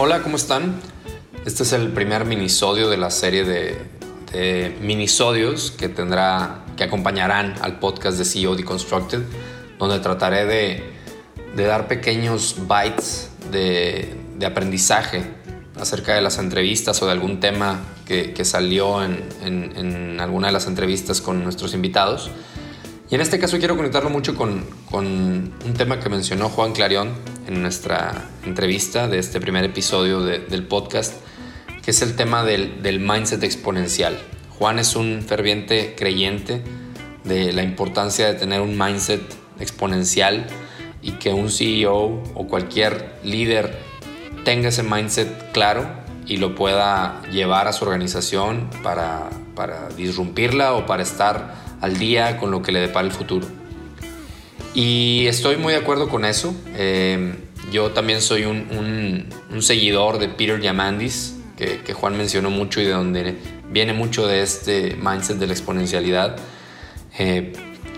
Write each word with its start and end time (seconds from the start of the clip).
hola, 0.00 0.22
¿cómo 0.22 0.36
están? 0.36 0.80
Este 1.44 1.64
es 1.64 1.72
el 1.72 1.88
primer 1.88 2.24
minisodio 2.24 2.88
de 2.88 2.96
la 2.96 3.10
serie 3.10 3.42
de, 3.42 4.76
minisodios 4.80 5.72
que 5.72 5.88
tendrá, 5.88 6.64
que 6.76 6.84
acompañarán 6.84 7.56
al 7.62 7.80
podcast 7.80 8.16
de 8.16 8.24
CEO 8.24 8.54
Deconstructed, 8.54 9.22
donde 9.76 9.98
trataré 9.98 10.46
de, 10.46 11.64
dar 11.66 11.88
pequeños 11.88 12.54
bytes 12.68 13.30
de, 13.50 14.16
aprendizaje 14.46 15.24
acerca 15.80 16.14
de 16.14 16.20
las 16.20 16.38
entrevistas 16.38 17.02
o 17.02 17.06
de 17.06 17.10
algún 17.10 17.40
tema 17.40 17.80
que, 18.06 18.44
salió 18.44 19.02
en, 19.02 20.20
alguna 20.20 20.46
de 20.46 20.52
las 20.52 20.68
entrevistas 20.68 21.20
con 21.20 21.42
nuestros 21.42 21.74
invitados. 21.74 22.30
Y 23.10 23.14
en 23.14 23.22
este 23.22 23.38
caso 23.38 23.58
quiero 23.58 23.74
conectarlo 23.74 24.10
mucho 24.10 24.36
con, 24.36 24.66
con 24.90 25.06
un 25.06 25.74
tema 25.78 25.98
que 25.98 26.10
mencionó 26.10 26.50
Juan 26.50 26.72
Clarion 26.72 27.14
en 27.46 27.62
nuestra 27.62 28.28
entrevista 28.44 29.08
de 29.08 29.18
este 29.18 29.40
primer 29.40 29.64
episodio 29.64 30.20
de, 30.20 30.40
del 30.40 30.64
podcast, 30.64 31.14
que 31.82 31.92
es 31.92 32.02
el 32.02 32.16
tema 32.16 32.44
del, 32.44 32.82
del 32.82 33.00
mindset 33.00 33.42
exponencial. 33.44 34.18
Juan 34.58 34.78
es 34.78 34.94
un 34.94 35.22
ferviente 35.26 35.94
creyente 35.96 36.62
de 37.24 37.54
la 37.54 37.62
importancia 37.62 38.26
de 38.26 38.34
tener 38.34 38.60
un 38.60 38.76
mindset 38.76 39.22
exponencial 39.58 40.46
y 41.00 41.12
que 41.12 41.32
un 41.32 41.50
CEO 41.50 42.22
o 42.34 42.46
cualquier 42.46 43.14
líder 43.24 43.78
tenga 44.44 44.68
ese 44.68 44.82
mindset 44.82 45.52
claro 45.52 45.86
y 46.26 46.36
lo 46.36 46.54
pueda 46.54 47.22
llevar 47.32 47.68
a 47.68 47.72
su 47.72 47.86
organización 47.86 48.68
para, 48.82 49.30
para 49.54 49.88
disrumpirla 49.88 50.74
o 50.74 50.84
para 50.84 51.02
estar 51.02 51.67
al 51.80 51.98
día 51.98 52.36
con 52.36 52.50
lo 52.50 52.62
que 52.62 52.72
le 52.72 52.80
depara 52.80 53.06
el 53.06 53.12
futuro. 53.12 53.46
Y 54.74 55.26
estoy 55.26 55.56
muy 55.56 55.72
de 55.72 55.78
acuerdo 55.78 56.08
con 56.08 56.24
eso. 56.24 56.54
Eh, 56.74 57.34
yo 57.72 57.90
también 57.90 58.20
soy 58.20 58.44
un, 58.44 59.26
seguidor 59.60 60.18
de 60.18 60.28
Peter 60.28 60.60
Diamandis, 60.60 61.36
que, 61.56 61.92
Juan 61.92 62.16
mencionó 62.16 62.50
mucho 62.50 62.80
y 62.80 62.84
de 62.84 62.92
donde 62.92 63.34
viene 63.70 63.92
mucho 63.92 64.26
de 64.26 64.42
este 64.42 64.96
mindset 64.96 65.38
de 65.38 65.46
la 65.46 65.52
exponencialidad. 65.52 66.36
Eh, 67.18 67.52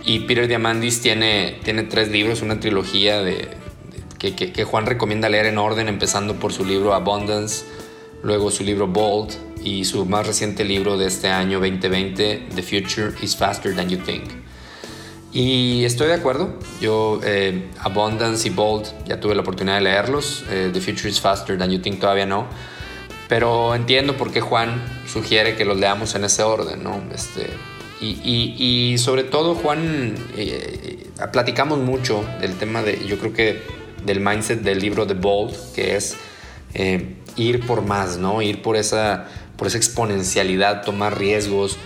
y 0.04 0.20
Peter 0.20 0.48
Diamandis 0.48 1.00
tiene, 1.02 1.58
tiene 1.62 1.82
tres 1.82 2.10
libros, 2.10 2.42
una 2.42 2.58
trilogía 2.58 3.20
de, 3.22 3.48
que, 4.18 4.64
Juan 4.64 4.86
recomienda 4.86 5.28
leer 5.28 5.46
en 5.46 5.58
orden, 5.58 5.88
empezando 5.88 6.36
por 6.36 6.52
su 6.52 6.64
libro 6.64 6.94
Abundance, 6.94 7.64
luego 8.22 8.50
su 8.50 8.64
libro 8.64 8.86
Bold 8.86 9.49
y 9.62 9.84
su 9.84 10.06
más 10.06 10.26
reciente 10.26 10.64
libro 10.64 10.96
de 10.96 11.06
este 11.06 11.28
año 11.28 11.58
2020, 11.60 12.48
The 12.54 12.62
Future 12.62 13.12
is 13.22 13.36
Faster 13.36 13.74
Than 13.74 13.88
You 13.88 13.98
Think. 13.98 14.24
Y 15.32 15.84
estoy 15.84 16.08
de 16.08 16.14
acuerdo, 16.14 16.58
yo 16.80 17.20
eh, 17.22 17.68
Abundance 17.78 18.48
y 18.48 18.50
Bold 18.50 18.86
ya 19.06 19.20
tuve 19.20 19.34
la 19.34 19.42
oportunidad 19.42 19.76
de 19.76 19.82
leerlos, 19.82 20.44
eh, 20.50 20.70
The 20.72 20.80
Future 20.80 21.08
is 21.08 21.20
Faster 21.20 21.56
Than 21.56 21.70
You 21.70 21.80
Think 21.80 22.00
todavía 22.00 22.26
no, 22.26 22.46
pero 23.28 23.74
entiendo 23.74 24.16
por 24.16 24.32
qué 24.32 24.40
Juan 24.40 24.82
sugiere 25.06 25.56
que 25.56 25.64
los 25.64 25.78
leamos 25.78 26.14
en 26.16 26.24
ese 26.24 26.42
orden, 26.42 26.82
¿no? 26.82 27.00
Este, 27.14 27.48
y, 28.00 28.18
y, 28.24 28.92
y, 28.92 28.98
sobre 28.98 29.22
todo, 29.22 29.54
Juan, 29.54 30.16
eh, 30.36 31.10
platicamos 31.32 31.78
mucho 31.78 32.24
del 32.40 32.56
tema 32.56 32.82
de, 32.82 33.06
yo 33.06 33.18
creo 33.18 33.32
que 33.32 33.62
del 34.04 34.20
mindset 34.20 34.62
del 34.62 34.80
libro 34.80 35.06
de 35.06 35.14
Bold, 35.14 35.54
que 35.74 35.96
es 35.96 36.16
eh, 36.74 37.16
ir 37.36 37.66
por 37.66 37.82
más, 37.82 38.16
¿no? 38.18 38.42
Ir 38.42 38.62
por 38.62 38.76
esa, 38.76 39.28
por 39.60 39.66
esa 39.66 39.76
exponencialidad, 39.76 40.84
tomar 40.84 41.18
riesgos, 41.18 41.76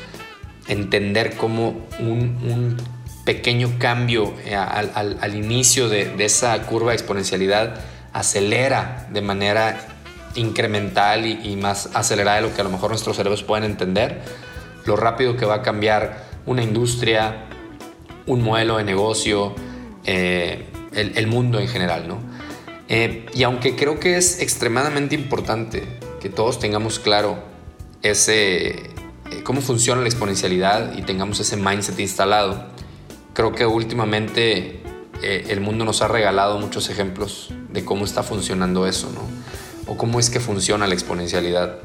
entender 0.69 1.37
cómo 1.37 1.85
un, 1.99 2.39
un 2.49 2.77
pequeño 3.25 3.81
cambio 3.81 4.33
eh, 4.45 4.55
al, 4.55 4.93
al, 4.95 5.19
al 5.21 5.35
inicio 5.35 5.89
de, 5.89 6.05
de, 6.15 6.25
esa 6.25 6.57
curva 6.67 6.93
de 6.93 6.99
exponencialidad 6.99 7.81
acelera 8.13 9.09
de 9.13 9.21
manera 9.23 9.89
incremental 10.37 11.27
y, 11.27 11.41
y, 11.43 11.57
más 11.57 11.91
acelerada 11.95 12.37
de 12.37 12.43
lo 12.43 12.55
que 12.55 12.61
a 12.61 12.65
lo 12.65 12.71
mejor 12.71 12.91
nuestros 12.91 13.17
cerebros 13.17 13.43
pueden 13.43 13.65
entender, 13.65 14.23
lo 14.85 14.95
rápido 14.95 15.37
que 15.37 15.45
va 15.45 15.57
a 15.57 15.63
cambiar 15.63 16.27
una 16.47 16.63
industria, 16.63 17.47
un 18.27 18.41
modelo 18.45 18.77
de 18.77 18.85
negocio, 18.85 19.53
eh, 20.05 20.69
el, 20.93 21.19
el, 21.19 21.27
mundo 21.27 21.59
en 21.59 21.67
general, 21.67 22.07
¿no? 22.07 22.21
Eh, 22.89 23.27
y 23.35 23.43
aunque 23.43 23.75
creo 23.75 23.99
que 23.99 24.17
es 24.17 24.41
extremadamente 24.41 25.17
importante 25.17 25.83
que 26.21 26.29
todos 26.29 26.61
tengamos 26.61 27.01
claro 27.01 27.53
ese, 28.05 28.69
eh, 28.69 29.43
cómo 29.43 29.61
funciona 29.63 30.03
la 30.03 30.07
exponencialidad 30.07 30.97
y 30.97 31.03
tengamos 31.03 31.41
ese 31.41 31.57
mindset 31.57 31.99
instalado, 31.99 32.67
creo 33.33 33.53
que 33.53 33.67
últimamente 33.67 34.81
eh, 35.23 35.47
el 35.49 35.61
mundo 35.61 35.85
nos 35.85 36.03
ha 36.03 36.09
regalado 36.09 36.59
muchos 36.59 36.91
ejemplos 36.91 37.51
de 37.71 37.85
cómo 37.85 38.05
está 38.05 38.23
funcionando 38.23 38.87
eso, 38.87 39.11
¿no? 39.11 39.23
O 39.91 39.97
cómo 39.97 40.21
es 40.21 40.31
que 40.31 40.39
funciona 40.39 40.87
la 40.87 40.95
exponencialidad. 40.95 41.79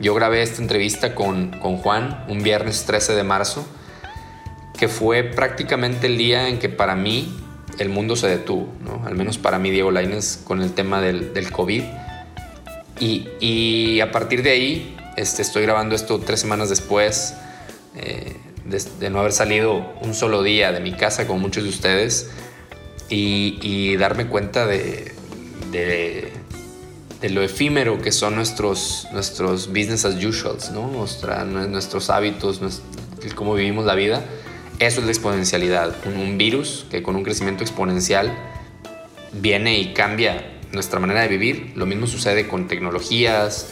Yo 0.00 0.14
grabé 0.14 0.42
esta 0.42 0.62
entrevista 0.62 1.14
con, 1.14 1.50
con 1.60 1.76
Juan 1.78 2.24
un 2.28 2.42
viernes 2.42 2.84
13 2.84 3.14
de 3.14 3.24
marzo, 3.24 3.66
que 4.78 4.86
fue 4.86 5.24
prácticamente 5.24 6.06
el 6.06 6.16
día 6.16 6.48
en 6.48 6.60
que 6.60 6.68
para 6.68 6.94
mí 6.94 7.36
el 7.78 7.88
mundo 7.88 8.14
se 8.14 8.28
detuvo, 8.28 8.72
¿no? 8.84 9.04
al 9.06 9.16
menos 9.16 9.38
para 9.38 9.58
mí 9.58 9.70
Diego 9.70 9.90
Lainez 9.90 10.38
con 10.44 10.62
el 10.62 10.72
tema 10.72 11.00
del, 11.00 11.34
del 11.34 11.50
COVID. 11.50 11.82
Y, 13.00 13.28
y, 13.40 14.00
a 14.00 14.10
partir 14.10 14.42
de 14.42 14.50
ahí 14.50 14.97
este, 15.18 15.42
estoy 15.42 15.62
grabando 15.62 15.94
esto 15.94 16.20
tres 16.20 16.40
semanas 16.40 16.68
después 16.68 17.34
eh, 17.96 18.36
de, 18.64 18.82
de, 19.00 19.10
no 19.10 19.20
haber 19.20 19.32
salido 19.32 19.92
un 20.02 20.14
solo 20.14 20.42
día 20.42 20.72
de 20.72 20.80
mi 20.80 20.92
casa 20.92 21.26
como 21.26 21.40
muchos 21.40 21.64
de 21.64 21.70
ustedes 21.70 22.30
y, 23.08 23.58
y 23.62 23.96
darme 23.96 24.28
cuenta 24.28 24.66
de, 24.66 25.14
de, 25.72 26.32
de, 27.20 27.30
lo 27.30 27.42
efímero 27.42 28.00
que 28.00 28.12
son 28.12 28.36
nuestros, 28.36 29.08
nuestros 29.12 29.68
business 29.68 30.04
as 30.04 30.22
usual, 30.22 30.56
¿no? 30.72 30.86
Nuestra, 30.88 31.44
nuestros 31.44 32.10
hábitos, 32.10 32.60
nuestro, 32.60 32.84
cómo 33.34 33.54
vivimos 33.54 33.84
la 33.84 33.94
vida 33.94 34.22
eso 34.78 35.00
es 35.00 35.06
la 35.06 35.10
exponencialidad, 35.10 35.96
un, 36.06 36.18
un, 36.18 36.38
virus 36.38 36.86
que 36.88 37.02
con 37.02 37.16
un 37.16 37.24
crecimiento 37.24 37.64
exponencial 37.64 38.32
viene 39.32 39.76
y 39.80 39.92
cambia 39.92 40.52
nuestra 40.70 41.00
manera 41.00 41.22
de 41.22 41.28
vivir. 41.28 41.72
Lo 41.74 41.84
mismo 41.84 42.06
sucede 42.06 42.46
con 42.46 42.68
tecnologías, 42.68 43.66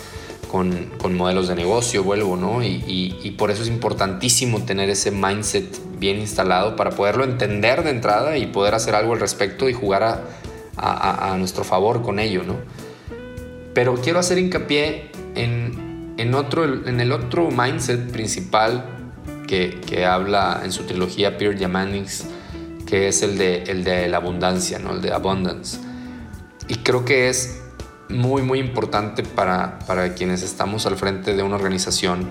con, 0.50 0.90
con 1.00 1.16
modelos 1.16 1.48
de 1.48 1.54
negocio, 1.54 2.04
vuelvo, 2.04 2.36
¿no? 2.36 2.62
Y, 2.62 2.82
y, 2.86 3.18
y, 3.22 3.30
por 3.32 3.50
eso 3.50 3.62
es 3.62 3.68
importantísimo 3.68 4.62
tener 4.62 4.88
ese 4.90 5.10
mindset 5.10 5.66
bien 5.98 6.18
instalado 6.18 6.76
para 6.76 6.90
poderlo 6.90 7.24
entender 7.24 7.82
de 7.84 7.90
entrada 7.90 8.36
y 8.36 8.46
poder 8.46 8.74
hacer 8.74 8.94
algo 8.94 9.12
al 9.12 9.20
respecto 9.20 9.68
y 9.68 9.72
jugar 9.72 10.02
a, 10.02 10.22
a, 10.76 11.32
a 11.32 11.38
nuestro 11.38 11.64
favor 11.64 12.02
con 12.02 12.18
ello, 12.18 12.42
¿no? 12.44 12.56
Pero 13.74 13.94
quiero 13.96 14.18
hacer 14.18 14.38
hincapié 14.38 15.10
en, 15.34 16.14
en, 16.16 16.34
otro, 16.34 16.64
en 16.64 17.00
el 17.00 17.12
otro 17.12 17.50
mindset 17.50 18.10
principal 18.10 18.84
que, 19.46 19.80
que, 19.86 20.04
habla 20.04 20.62
en 20.64 20.72
su 20.72 20.84
trilogía 20.84 21.36
Peter 21.38 21.56
Diamandis, 21.56 22.24
que 22.86 23.08
es 23.08 23.22
el 23.22 23.36
de, 23.36 23.64
el 23.64 23.84
de 23.84 24.08
la 24.08 24.16
abundancia, 24.16 24.78
¿no? 24.78 24.92
el 24.92 25.02
de 25.02 25.12
abundance. 25.12 25.78
Y 26.68 26.76
creo 26.76 27.04
que 27.04 27.28
es 27.28 27.62
muy, 28.08 28.42
muy 28.42 28.58
importante 28.58 29.22
para, 29.22 29.78
para 29.80 30.14
quienes 30.14 30.42
estamos 30.42 30.86
al 30.86 30.96
frente 30.96 31.34
de 31.34 31.42
una 31.42 31.56
organización 31.56 32.30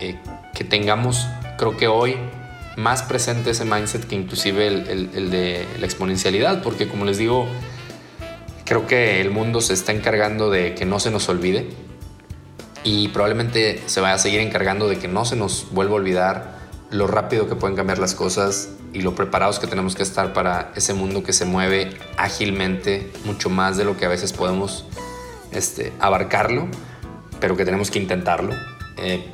eh, 0.00 0.18
que 0.54 0.64
tengamos, 0.64 1.26
creo 1.58 1.76
que 1.76 1.88
hoy, 1.88 2.16
más 2.76 3.02
presente 3.02 3.50
ese 3.50 3.64
mindset 3.64 4.06
que 4.06 4.14
inclusive 4.14 4.66
el, 4.66 4.88
el, 4.88 5.10
el 5.14 5.30
de 5.30 5.66
la 5.78 5.86
exponencialidad, 5.86 6.62
porque 6.62 6.88
como 6.88 7.04
les 7.04 7.18
digo, 7.18 7.46
creo 8.64 8.86
que 8.86 9.20
el 9.20 9.30
mundo 9.30 9.60
se 9.60 9.74
está 9.74 9.92
encargando 9.92 10.50
de 10.50 10.74
que 10.74 10.84
no 10.84 11.00
se 11.00 11.10
nos 11.10 11.28
olvide, 11.28 11.68
y 12.84 13.08
probablemente 13.08 13.80
se 13.86 14.00
vaya 14.00 14.14
a 14.14 14.18
seguir 14.18 14.40
encargando 14.40 14.88
de 14.88 14.98
que 14.98 15.08
no 15.08 15.24
se 15.24 15.36
nos 15.36 15.68
vuelva 15.70 15.92
a 15.92 15.96
olvidar 15.96 16.58
lo 16.90 17.06
rápido 17.06 17.48
que 17.48 17.54
pueden 17.54 17.76
cambiar 17.76 17.98
las 17.98 18.14
cosas 18.14 18.70
y 18.92 19.00
lo 19.02 19.14
preparados 19.14 19.58
que 19.58 19.66
tenemos 19.66 19.94
que 19.94 20.02
estar 20.02 20.32
para 20.32 20.72
ese 20.76 20.94
mundo 20.94 21.22
que 21.22 21.32
se 21.32 21.44
mueve 21.44 21.96
ágilmente, 22.16 23.10
mucho 23.24 23.50
más 23.50 23.76
de 23.76 23.84
lo 23.84 23.96
que 23.96 24.04
a 24.04 24.08
veces 24.08 24.32
podemos 24.32 24.84
este, 25.52 25.92
abarcarlo, 25.98 26.68
pero 27.40 27.56
que 27.56 27.64
tenemos 27.64 27.90
que 27.90 27.98
intentarlo. 27.98 28.54
Eh, 28.98 29.24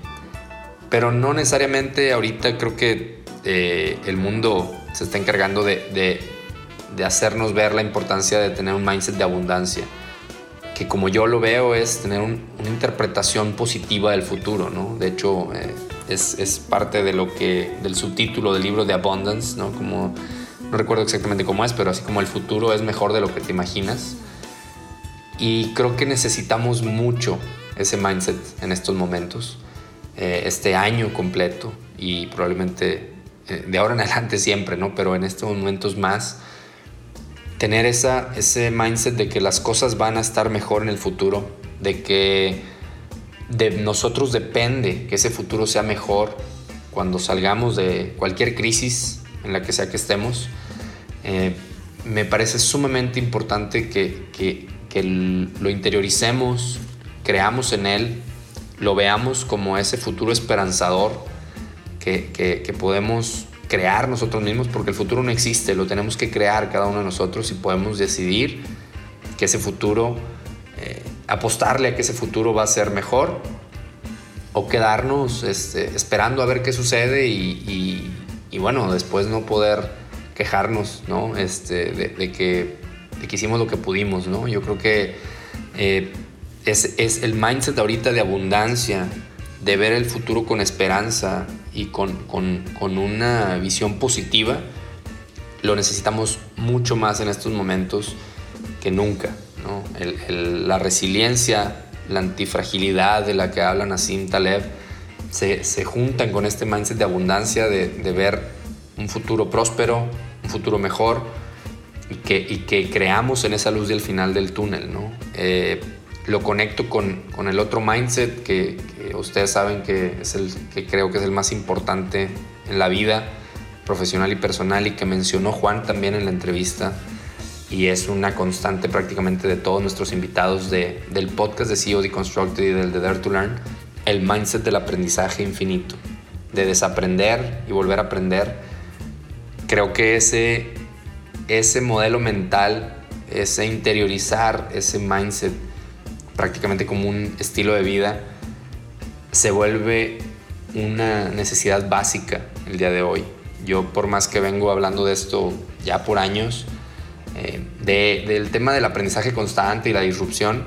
pero 0.88 1.12
no 1.12 1.34
necesariamente 1.34 2.12
ahorita 2.12 2.56
creo 2.56 2.76
que 2.76 3.22
eh, 3.44 3.98
el 4.06 4.16
mundo 4.16 4.74
se 4.92 5.04
está 5.04 5.18
encargando 5.18 5.62
de, 5.64 5.76
de, 5.92 6.20
de 6.96 7.04
hacernos 7.04 7.52
ver 7.52 7.74
la 7.74 7.82
importancia 7.82 8.38
de 8.38 8.50
tener 8.50 8.74
un 8.74 8.84
mindset 8.84 9.16
de 9.16 9.24
abundancia 9.24 9.84
que 10.78 10.86
como 10.86 11.08
yo 11.08 11.26
lo 11.26 11.40
veo 11.40 11.74
es 11.74 12.02
tener 12.02 12.20
un, 12.20 12.40
una 12.56 12.68
interpretación 12.68 13.54
positiva 13.54 14.12
del 14.12 14.22
futuro, 14.22 14.70
¿no? 14.70 14.96
De 14.96 15.08
hecho, 15.08 15.52
eh, 15.52 15.74
es, 16.08 16.38
es, 16.38 16.58
parte 16.58 17.02
de 17.02 17.12
lo 17.12 17.34
que, 17.34 17.76
del 17.82 17.94
subtítulo 17.94 18.52
del 18.52 18.62
libro 18.62 18.84
de 18.84 18.94
Abundance, 18.94 19.56
¿no? 19.56 19.72
Como, 19.72 20.14
no 20.70 20.76
recuerdo 20.76 21.02
exactamente 21.02 21.44
cómo 21.44 21.64
es, 21.64 21.72
pero 21.72 21.90
así 21.90 22.02
como 22.02 22.20
el 22.20 22.26
futuro 22.26 22.72
es 22.72 22.82
mejor 22.82 23.12
de 23.12 23.20
lo 23.20 23.32
que 23.32 23.40
te 23.40 23.52
imaginas. 23.52 24.16
Y 25.38 25.72
creo 25.74 25.96
que 25.96 26.06
necesitamos 26.06 26.82
mucho 26.82 27.38
ese 27.76 27.96
mindset 27.96 28.36
en 28.62 28.72
estos 28.72 28.94
momentos, 28.96 29.58
eh, 30.16 30.42
este 30.46 30.74
año 30.74 31.14
completo 31.14 31.72
y 31.96 32.26
probablemente 32.26 33.12
eh, 33.48 33.64
de 33.66 33.78
ahora 33.78 33.94
en 33.94 34.00
adelante 34.02 34.38
siempre, 34.38 34.76
¿no? 34.76 34.94
Pero 34.94 35.14
en 35.14 35.24
estos 35.24 35.48
momentos 35.56 35.96
más 35.96 36.38
tener 37.58 37.86
esa, 37.86 38.32
ese 38.36 38.70
mindset 38.70 39.14
de 39.14 39.28
que 39.28 39.40
las 39.40 39.60
cosas 39.60 39.98
van 39.98 40.16
a 40.16 40.20
estar 40.20 40.48
mejor 40.48 40.82
en 40.82 40.88
el 40.88 40.98
futuro, 40.98 41.48
de 41.80 42.02
que 42.02 42.62
de 43.48 43.70
nosotros 43.70 44.32
depende 44.32 45.06
que 45.06 45.14
ese 45.14 45.30
futuro 45.30 45.66
sea 45.66 45.82
mejor 45.82 46.36
cuando 46.90 47.18
salgamos 47.18 47.76
de 47.76 48.14
cualquier 48.18 48.54
crisis 48.54 49.20
en 49.44 49.52
la 49.52 49.62
que 49.62 49.72
sea 49.72 49.90
que 49.90 49.96
estemos. 49.96 50.48
Eh, 51.24 51.54
me 52.04 52.24
parece 52.24 52.58
sumamente 52.58 53.18
importante 53.18 53.88
que, 53.88 54.28
que, 54.32 54.68
que 54.88 55.02
lo 55.02 55.70
interioricemos, 55.70 56.78
creamos 57.24 57.72
en 57.72 57.86
él, 57.86 58.22
lo 58.80 58.94
veamos 58.94 59.44
como 59.44 59.76
ese 59.78 59.96
futuro 59.96 60.32
esperanzador 60.32 61.12
que, 61.98 62.30
que, 62.32 62.72
podemos 62.72 63.46
crear 63.68 64.08
nosotros 64.08 64.42
mismos, 64.42 64.68
porque 64.68 64.90
el 64.90 64.96
futuro 64.96 65.22
no 65.22 65.30
existe, 65.30 65.74
lo 65.74 65.86
tenemos 65.86 66.16
que 66.16 66.30
crear 66.30 66.70
cada 66.70 66.86
uno 66.86 66.98
de 66.98 67.04
nosotros 67.04 67.50
y 67.50 67.54
podemos 67.54 67.98
decidir 67.98 68.62
que 69.36 69.44
ese 69.44 69.58
futuro, 69.58 70.16
apostarle 71.28 71.88
a 71.88 71.94
que 71.94 72.02
ese 72.02 72.14
futuro 72.14 72.54
va 72.54 72.64
a 72.64 72.66
ser 72.66 72.90
mejor 72.90 73.40
o 74.54 74.66
quedarnos 74.66 75.42
este, 75.44 75.94
esperando 75.94 76.42
a 76.42 76.46
ver 76.46 76.62
qué 76.62 76.72
sucede 76.72 77.28
y, 77.28 78.10
bueno, 78.58 78.92
después 78.92 79.28
no 79.28 79.46
poder 79.46 79.92
quejarnos, 80.34 81.04
¿no? 81.06 81.36
Este, 81.36 81.92
de, 81.92 82.32
que, 82.32 82.76
hicimos 83.30 83.58
lo 83.58 83.66
que 83.66 83.76
pudimos, 83.76 84.26
¿no? 84.26 84.48
Yo 84.48 84.62
creo 84.62 84.78
que 84.78 85.16
eh, 85.76 86.12
es, 86.64 87.22
el 87.22 87.34
mindset 87.34 87.78
ahorita 87.78 88.12
de 88.12 88.20
abundancia, 88.20 89.06
de 89.62 89.76
ver 89.76 89.92
el 89.92 90.06
futuro 90.06 90.44
con 90.44 90.60
esperanza 90.60 91.46
y 91.74 91.86
con, 91.86 92.14
con 92.24 92.98
una 92.98 93.58
visión 93.58 93.98
positiva, 93.98 94.60
lo 95.62 95.76
necesitamos 95.76 96.38
mucho 96.56 96.96
más 96.96 97.20
en 97.20 97.28
estos 97.28 97.52
momentos 97.52 98.14
que 98.80 98.90
nunca. 98.90 99.30
La 100.28 100.78
resiliencia, 100.78 101.84
la 102.08 102.20
antifragilidad 102.20 103.24
de 103.24 103.34
la 103.34 103.50
que 103.50 103.62
habla 103.62 103.86
Nassim 103.86 104.28
Taleb, 104.28 104.62
se, 105.30 105.64
se 105.64 105.84
juntan 105.84 106.32
con 106.32 106.46
este 106.46 106.64
mindset 106.64 106.98
de 106.98 107.04
abundancia, 107.04 107.68
de, 107.68 108.12
ver 108.12 108.40
un 108.96 109.08
futuro 109.08 109.50
próspero, 109.50 110.08
un 110.42 110.50
futuro 110.50 110.78
mejor 110.78 111.22
y 112.10 112.16
que, 112.16 112.64
que 112.64 112.90
creamos 112.90 113.44
en 113.44 113.52
esa 113.52 113.70
luz 113.70 113.88
del 113.88 114.00
final 114.00 114.34
del 114.34 114.52
túnel. 114.52 114.92
¿no? 114.92 115.12
Eh, 115.34 115.80
lo 116.26 116.42
conecto 116.42 116.88
con, 116.88 117.22
con 117.34 117.48
el 117.48 117.58
otro 117.58 117.80
mindset 117.80 118.42
que, 118.42 118.76
ustedes 119.14 119.50
saben 119.50 119.82
que 119.82 120.18
es 120.20 120.34
el 120.34 120.52
que 120.72 120.86
creo 120.86 121.10
que 121.10 121.18
es 121.18 121.24
el 121.24 121.30
más 121.30 121.50
importante 121.50 122.28
en 122.68 122.78
la 122.78 122.88
vida 122.88 123.24
profesional 123.86 124.30
y 124.30 124.36
personal 124.36 124.86
y 124.86 124.90
que 124.92 125.06
mencionó 125.06 125.50
Juan 125.50 125.82
también 125.82 126.14
en 126.14 126.26
la 126.26 126.30
entrevista 126.30 126.92
y 127.70 127.86
es 127.86 128.08
una 128.08 128.34
constante 128.34 128.88
prácticamente 128.88 129.46
de 129.46 129.56
todos 129.56 129.82
nuestros 129.82 130.12
invitados 130.12 130.70
de, 130.70 131.02
del 131.10 131.28
podcast 131.28 131.70
de 131.70 131.76
CEO 131.76 132.00
Deconstructed 132.00 132.62
y 132.62 132.72
del 132.72 132.92
de 132.92 133.00
Dare 133.00 133.18
to 133.18 133.30
Learn, 133.30 133.56
el 134.06 134.22
mindset 134.22 134.62
del 134.64 134.76
aprendizaje 134.76 135.42
infinito, 135.42 135.96
de 136.52 136.64
desaprender 136.64 137.64
y 137.68 137.72
volver 137.72 137.98
a 137.98 138.02
aprender. 138.02 138.56
Creo 139.66 139.92
que 139.92 140.16
ese, 140.16 140.68
ese 141.48 141.82
modelo 141.82 142.20
mental, 142.20 143.04
ese 143.30 143.66
interiorizar 143.66 144.70
ese 144.72 144.98
mindset 144.98 145.52
prácticamente 146.36 146.86
como 146.86 147.08
un 147.08 147.36
estilo 147.38 147.74
de 147.74 147.82
vida, 147.82 148.20
se 149.30 149.50
vuelve 149.50 150.18
una 150.74 151.28
necesidad 151.28 151.86
básica 151.88 152.46
el 152.66 152.78
día 152.78 152.90
de 152.90 153.02
hoy. 153.02 153.24
Yo 153.66 153.92
por 153.92 154.06
más 154.06 154.26
que 154.26 154.40
vengo 154.40 154.70
hablando 154.70 155.04
de 155.04 155.12
esto 155.12 155.52
ya 155.84 156.04
por 156.04 156.18
años, 156.18 156.64
eh, 157.38 157.60
del 158.26 158.50
tema 158.50 158.72
del 158.72 158.84
aprendizaje 158.84 159.32
constante 159.32 159.90
y 159.90 159.92
la 159.92 160.00
disrupción, 160.00 160.64